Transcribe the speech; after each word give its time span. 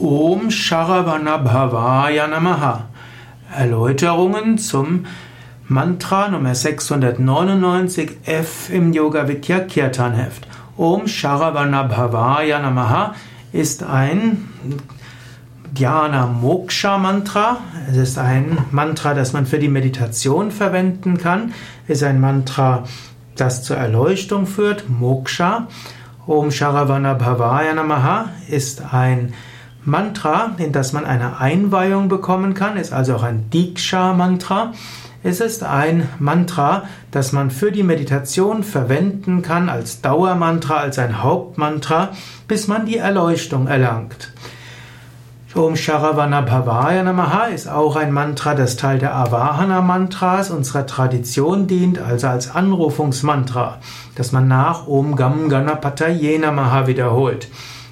Om 0.00 0.48
Sharavanabhavaya 0.48 2.28
Namaha. 2.28 2.82
Erläuterungen 3.52 4.56
zum 4.56 5.06
Mantra 5.66 6.28
Nummer 6.28 6.52
699f 6.52 8.70
im 8.70 8.92
Yoga 8.92 9.26
Vidya 9.26 9.58
Kirtan 9.58 10.14
Heft. 10.14 10.46
Om 10.76 11.08
Sharavanabhavaya 11.08 12.60
Namaha 12.60 13.16
ist 13.52 13.82
ein 13.82 14.48
Dhyana 15.76 16.28
Moksha 16.28 16.96
Mantra. 16.96 17.56
Es 17.90 17.96
ist 17.96 18.18
ein 18.18 18.56
Mantra, 18.70 19.14
das 19.14 19.32
man 19.32 19.46
für 19.46 19.58
die 19.58 19.66
Meditation 19.66 20.52
verwenden 20.52 21.18
kann. 21.18 21.54
Es 21.88 22.02
ist 22.02 22.04
ein 22.04 22.20
Mantra, 22.20 22.84
das 23.34 23.64
zur 23.64 23.78
Erleuchtung 23.78 24.46
führt, 24.46 24.88
Moksha. 24.88 25.66
Om 26.24 26.52
Sharavanabhavaya 26.52 27.74
Namaha 27.74 28.26
ist 28.48 28.94
ein 28.94 29.34
Mantra, 29.88 30.52
in 30.58 30.72
das 30.72 30.92
man 30.92 31.04
eine 31.04 31.38
Einweihung 31.38 32.08
bekommen 32.08 32.54
kann, 32.54 32.76
ist 32.76 32.92
also 32.92 33.16
auch 33.16 33.22
ein 33.22 33.48
Diksha-Mantra. 33.50 34.72
Es 35.22 35.40
ist 35.40 35.64
ein 35.64 36.08
Mantra, 36.18 36.84
das 37.10 37.32
man 37.32 37.50
für 37.50 37.72
die 37.72 37.82
Meditation 37.82 38.62
verwenden 38.62 39.42
kann 39.42 39.68
als 39.68 40.00
Dauermantra, 40.00 40.76
als 40.76 40.98
ein 40.98 41.22
Hauptmantra, 41.22 42.10
bis 42.46 42.68
man 42.68 42.86
die 42.86 42.98
Erleuchtung 42.98 43.66
erlangt. 43.66 44.32
Om 45.54 45.74
Sharavana 45.74 46.42
Bhavaya 46.42 47.02
Namaha 47.02 47.46
ist 47.46 47.68
auch 47.68 47.96
ein 47.96 48.12
Mantra, 48.12 48.54
das 48.54 48.76
Teil 48.76 48.98
der 48.98 49.16
Avahana 49.16 49.80
Mantras 49.80 50.50
unserer 50.50 50.86
Tradition 50.86 51.66
dient, 51.66 51.98
also 51.98 52.28
als 52.28 52.54
Anrufungsmantra, 52.54 53.78
das 54.14 54.30
man 54.32 54.46
nach 54.46 54.86
Om 54.86 55.16
Gam 55.16 55.48
Ganapataye 55.48 56.38
Namaha 56.38 56.86
wiederholt. 56.86 57.48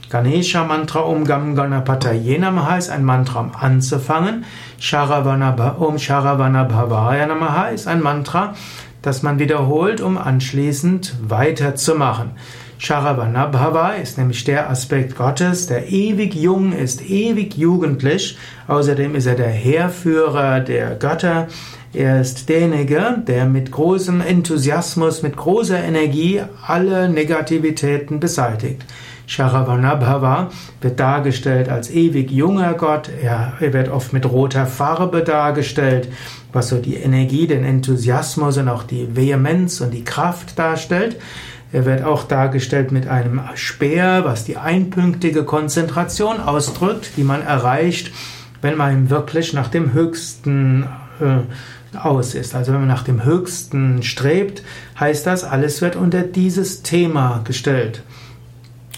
Ganesha 0.09 0.65
Mantra 0.65 1.01
Om 1.01 1.24
Gam 1.24 1.56
Ganapataye 1.56 2.38
Namaha 2.38 2.78
ist 2.78 2.91
ein 2.91 3.05
Mantra, 3.05 3.41
um 3.41 3.52
anzufangen. 3.55 4.45
Sharavana, 4.78 5.77
Om 5.78 5.98
Sharavana 5.98 6.64
Bhavaya 6.64 7.27
Namaha 7.27 7.69
ist 7.69 7.89
ein 7.89 8.00
Mantra, 8.00 8.55
das 9.03 9.22
man 9.22 9.39
wiederholt, 9.39 10.00
um 10.00 10.16
anschließend 10.16 11.16
weiterzumachen. 11.22 12.31
Sharavanabhava 12.78 13.92
ist 13.92 14.19
nämlich 14.19 14.44
der 14.44 14.69
Aspekt 14.69 15.16
Gottes, 15.16 15.66
der 15.66 15.91
ewig 15.91 16.34
jung 16.34 16.72
ist, 16.72 17.09
ewig 17.09 17.56
jugendlich. 17.56 18.36
Außerdem 18.69 19.14
ist 19.14 19.27
er 19.27 19.34
der 19.34 19.48
Heerführer 19.48 20.61
der 20.61 20.94
Götter. 20.97 21.48
Er 21.94 22.20
ist 22.20 22.48
derjenige, 22.50 23.22
der 23.27 23.47
mit 23.47 23.72
großem 23.72 24.20
Enthusiasmus, 24.20 25.22
mit 25.22 25.36
großer 25.36 25.83
Energie 25.83 26.42
alle 26.66 27.09
Negativitäten 27.09 28.20
beseitigt. 28.20 28.84
Sharavanabhava 29.27 30.50
wird 30.80 31.00
dargestellt 31.00 31.69
als 31.69 31.91
ewig 31.91 32.30
junger 32.30 32.74
Gott. 32.74 33.10
Er, 33.22 33.55
wird 33.60 33.88
oft 33.88 34.12
mit 34.12 34.24
roter 34.27 34.66
Farbe 34.66 35.22
dargestellt, 35.22 36.08
was 36.52 36.69
so 36.69 36.78
die 36.78 36.96
Energie, 36.96 37.47
den 37.47 37.64
Enthusiasmus 37.64 38.56
und 38.56 38.69
auch 38.69 38.84
die 38.84 39.14
Vehemenz 39.16 39.80
und 39.80 39.92
die 39.92 40.04
Kraft 40.04 40.58
darstellt. 40.58 41.16
Er 41.72 41.84
wird 41.84 42.04
auch 42.04 42.24
dargestellt 42.24 42.92
mit 42.92 43.08
einem 43.08 43.41
Speer, 43.54 44.24
was 44.24 44.44
die 44.44 44.56
einpünktige 44.56 45.44
Konzentration 45.44 46.41
ausdrückt, 46.41 47.10
die 47.16 47.24
man 47.24 47.42
erreicht, 47.42 48.12
wenn 48.62 48.77
man 48.77 49.10
wirklich 49.10 49.52
nach 49.52 49.69
dem 49.69 49.92
Höchsten 49.92 50.86
äh, 51.20 51.98
aus 51.98 52.34
ist. 52.34 52.54
Also 52.54 52.72
wenn 52.72 52.80
man 52.80 52.88
nach 52.88 53.02
dem 53.02 53.24
Höchsten 53.24 54.02
strebt, 54.02 54.62
heißt 54.98 55.27
das, 55.27 55.44
alles 55.44 55.82
wird 55.82 55.97
unter 55.97 56.22
dieses 56.22 56.82
Thema 56.82 57.41
gestellt. 57.44 58.02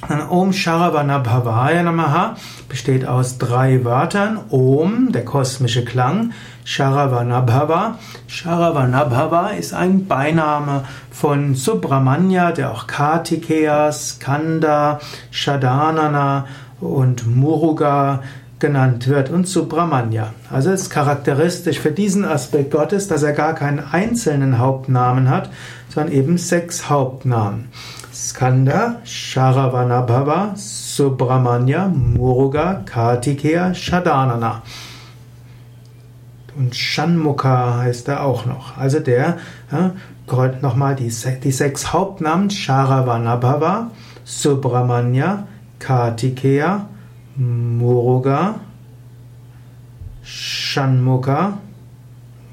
Om 0.06 0.52
Sharavana 0.52 1.18
Bhavaya 1.18 1.82
Namaha 1.82 2.36
besteht 2.68 3.04
aus 3.04 3.36
drei 3.36 3.84
Wörtern. 3.84 4.38
Om, 4.48 5.10
der 5.10 5.24
kosmische 5.24 5.84
Klang. 5.84 6.32
Sharavanabhava. 6.64 7.98
Sharavanabhava 8.28 9.48
ist 9.58 9.74
ein 9.74 10.06
Beiname 10.06 10.84
von 11.10 11.56
Subramanya, 11.56 12.52
der 12.52 12.70
auch 12.70 12.86
Kartikeya, 12.86 13.90
Skanda, 13.90 15.00
Shadanana 15.32 16.46
und 16.80 17.26
Muruga 17.26 18.22
genannt 18.60 19.08
wird 19.08 19.30
und 19.30 19.48
Subramanya. 19.48 20.32
Also 20.50 20.70
ist 20.70 20.90
charakteristisch 20.90 21.80
für 21.80 21.90
diesen 21.90 22.24
Aspekt 22.24 22.70
Gottes, 22.70 23.08
dass 23.08 23.24
er 23.24 23.32
gar 23.32 23.54
keinen 23.54 23.80
einzelnen 23.80 24.58
Hauptnamen 24.58 25.28
hat, 25.28 25.50
sondern 25.88 26.12
eben 26.12 26.38
sechs 26.38 26.88
Hauptnamen. 26.88 27.68
Skanda, 28.28 29.00
Sharavanabhava, 29.04 30.54
Subramanya, 30.54 31.88
Muruga, 31.88 32.84
Kartikeya, 32.84 33.72
Shadanana. 33.74 34.62
Und 36.54 36.76
Shanmukha 36.76 37.78
heißt 37.78 38.08
er 38.08 38.24
auch 38.24 38.44
noch. 38.44 38.76
Also 38.76 39.00
der, 39.00 39.38
ja, 39.72 39.92
nochmal 40.60 40.94
die, 40.94 41.10
die 41.42 41.52
sechs 41.52 41.92
Hauptnamen, 41.92 42.50
Sharavanabhava, 42.50 43.92
Subramanya, 44.24 45.46
Kartikeya, 45.78 46.86
Muruga, 47.36 48.56
Shanmukha 50.22 51.58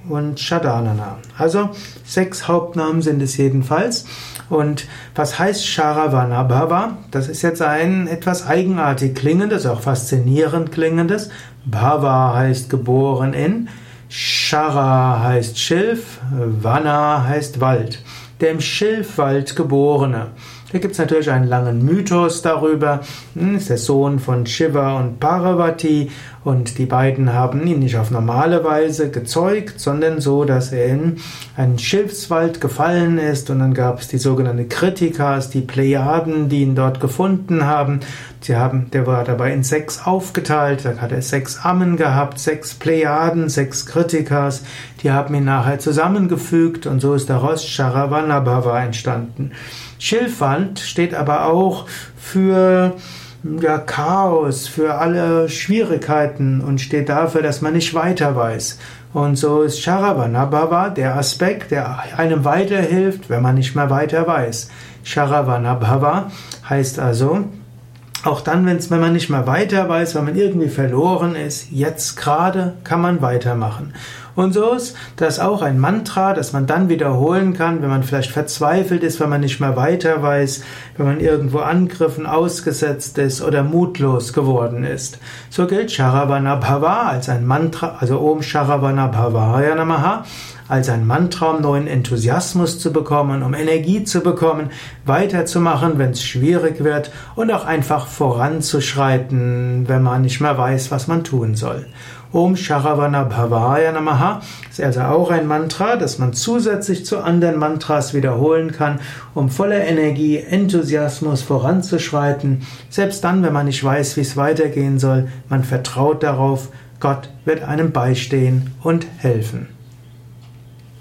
und 0.09 0.39
Shadanana. 0.39 1.17
Also 1.37 1.69
sechs 2.03 2.47
Hauptnamen 2.47 3.01
sind 3.01 3.21
es 3.21 3.37
jedenfalls. 3.37 4.05
Und 4.49 4.87
was 5.15 5.39
heißt 5.39 5.65
Sharavanabhava? 5.65 6.97
Das 7.11 7.27
ist 7.27 7.41
jetzt 7.41 7.61
ein 7.61 8.07
etwas 8.07 8.47
eigenartig 8.47 9.15
klingendes, 9.15 9.65
auch 9.65 9.81
faszinierend 9.81 10.71
klingendes. 10.71 11.29
Bhava 11.65 12.35
heißt 12.35 12.69
geboren 12.69 13.33
in. 13.33 13.69
Shara 14.07 15.21
heißt 15.23 15.57
Schilf, 15.57 16.19
Vana 16.31 17.25
heißt 17.27 17.59
Wald. 17.59 18.03
Der 18.39 18.51
im 18.51 18.61
Schilfwald 18.61 19.55
geborene. 19.55 20.27
Da 20.71 20.79
gibt 20.79 20.93
es 20.93 20.97
natürlich 20.97 21.29
einen 21.29 21.47
langen 21.47 21.85
Mythos 21.85 22.41
darüber. 22.41 23.01
Hm, 23.35 23.55
ist 23.55 23.69
der 23.69 23.77
Sohn 23.77 24.19
von 24.19 24.45
Shiva 24.47 24.97
und 24.99 25.19
Parvati 25.19 26.09
und 26.43 26.77
die 26.77 26.85
beiden 26.85 27.33
haben 27.33 27.65
ihn 27.65 27.79
nicht 27.79 27.97
auf 27.97 28.11
normale 28.11 28.63
Weise 28.63 29.09
gezeugt, 29.09 29.79
sondern 29.79 30.21
so, 30.21 30.43
dass 30.43 30.71
er 30.71 30.87
in 30.87 31.17
einen 31.55 31.79
Schilfswald 31.79 32.61
gefallen 32.61 33.17
ist 33.17 33.49
und 33.49 33.59
dann 33.59 33.73
gab 33.73 33.99
es 33.99 34.07
die 34.07 34.17
sogenannten 34.17 34.67
Kritikas, 34.67 35.49
die 35.49 35.61
Plejaden, 35.61 36.49
die 36.49 36.61
ihn 36.63 36.75
dort 36.75 36.99
gefunden 36.99 37.65
haben. 37.65 37.99
Sie 38.45 38.55
haben, 38.55 38.91
der 38.91 39.07
war 39.07 39.23
dabei 39.23 39.51
in 39.53 39.63
sechs 39.63 40.05
aufgeteilt, 40.05 40.85
da 40.85 40.97
hat 40.97 41.11
er 41.11 41.23
sechs 41.23 41.65
Ammen 41.65 41.97
gehabt, 41.97 42.37
sechs 42.37 42.75
Plejaden, 42.75 43.49
sechs 43.49 43.87
Kritikas, 43.87 44.63
die 45.01 45.09
haben 45.09 45.33
ihn 45.33 45.45
nachher 45.45 45.79
zusammengefügt 45.79 46.85
und 46.85 46.99
so 46.99 47.15
ist 47.15 47.27
daraus 47.27 47.65
Sharavanabhava 47.65 48.83
entstanden. 48.83 49.53
Schilfwand 49.97 50.77
steht 50.77 51.15
aber 51.15 51.45
auch 51.47 51.87
für 52.17 52.93
ja, 53.61 53.79
Chaos, 53.79 54.67
für 54.67 54.93
alle 54.93 55.49
Schwierigkeiten 55.49 56.61
und 56.61 56.79
steht 56.79 57.09
dafür, 57.09 57.41
dass 57.41 57.61
man 57.61 57.73
nicht 57.73 57.95
weiter 57.95 58.35
weiß. 58.35 58.77
Und 59.11 59.37
so 59.37 59.63
ist 59.63 59.81
Sharavanabhava 59.81 60.89
der 60.89 61.17
Aspekt, 61.17 61.71
der 61.71 61.97
einem 62.15 62.45
weiterhilft, 62.45 63.27
wenn 63.27 63.41
man 63.41 63.55
nicht 63.55 63.75
mehr 63.75 63.89
weiter 63.89 64.27
weiß. 64.27 64.69
Sharavanabhava 65.03 66.29
heißt 66.69 66.99
also, 66.99 67.45
auch 68.25 68.41
dann, 68.41 68.65
wenn's, 68.65 68.91
wenn 68.91 68.99
man 68.99 69.13
nicht 69.13 69.29
mehr 69.29 69.47
weiter 69.47 69.87
weiß, 69.87 70.15
wenn 70.15 70.25
man 70.25 70.35
irgendwie 70.35 70.69
verloren 70.69 71.35
ist, 71.35 71.67
jetzt 71.71 72.15
gerade 72.15 72.73
kann 72.83 73.01
man 73.01 73.21
weitermachen. 73.21 73.93
Und 74.35 74.53
so 74.53 74.73
ist 74.73 74.95
das 75.15 75.39
auch 75.39 75.61
ein 75.61 75.79
Mantra, 75.79 76.33
das 76.33 76.51
man 76.51 76.67
dann 76.67 76.89
wiederholen 76.89 77.53
kann, 77.53 77.81
wenn 77.81 77.89
man 77.89 78.03
vielleicht 78.03 78.31
verzweifelt 78.31 79.03
ist, 79.03 79.19
wenn 79.19 79.29
man 79.29 79.41
nicht 79.41 79.59
mehr 79.59 79.75
weiter 79.75 80.21
weiß, 80.21 80.63
wenn 80.97 81.05
man 81.05 81.19
irgendwo 81.19 81.59
Angriffen 81.59 82.25
ausgesetzt 82.25 83.17
ist 83.17 83.41
oder 83.41 83.63
mutlos 83.63 84.33
geworden 84.33 84.83
ist. 84.83 85.19
So 85.49 85.67
gilt 85.67 85.91
Sharavana 85.91 86.55
Bhava 86.55 87.07
als 87.07 87.29
ein 87.29 87.45
Mantra, 87.45 87.95
also 87.99 88.19
Om 88.19 88.41
Sharavana 88.41 89.07
Bhavaya 89.07 89.73
Namaha, 89.75 90.25
als 90.67 90.89
ein 90.89 91.05
Mantra, 91.05 91.51
um 91.51 91.61
neuen 91.61 91.87
Enthusiasmus 91.87 92.79
zu 92.79 92.91
bekommen, 92.91 93.43
um 93.43 93.53
Energie 93.53 94.03
zu 94.03 94.21
bekommen, 94.21 94.71
weiterzumachen, 95.05 95.97
wenn 95.97 96.11
es 96.11 96.23
schwierig 96.23 96.83
wird 96.83 97.11
und 97.35 97.51
auch 97.51 97.65
einfach 97.65 98.07
voranzuschreiten, 98.07 99.87
wenn 99.87 100.01
man 100.01 100.23
nicht 100.23 100.41
mehr 100.41 100.57
weiß, 100.57 100.91
was 100.91 101.07
man 101.07 101.23
tun 101.23 101.55
soll. 101.55 101.85
Om 102.31 102.55
Sharavana 102.55 103.23
Bhavaya 103.23 103.91
Namaha 103.91 104.41
ist 104.69 104.81
also 104.81 105.01
auch 105.01 105.31
ein 105.31 105.47
Mantra, 105.47 105.95
das 105.95 106.19
man 106.19 106.33
zusätzlich 106.33 107.05
zu 107.05 107.19
anderen 107.19 107.57
Mantras 107.57 108.13
wiederholen 108.13 108.71
kann, 108.71 108.99
um 109.33 109.49
voller 109.49 109.85
Energie, 109.85 110.37
Enthusiasmus 110.37 111.41
voranzuschreiten. 111.41 112.63
Selbst 112.89 113.23
dann, 113.23 113.43
wenn 113.43 113.53
man 113.53 113.67
nicht 113.67 113.83
weiß, 113.83 114.17
wie 114.17 114.21
es 114.21 114.37
weitergehen 114.37 114.99
soll, 114.99 115.27
man 115.49 115.63
vertraut 115.63 116.23
darauf, 116.23 116.69
Gott 116.99 117.29
wird 117.45 117.63
einem 117.63 117.91
beistehen 117.91 118.71
und 118.81 119.05
helfen. 119.17 119.74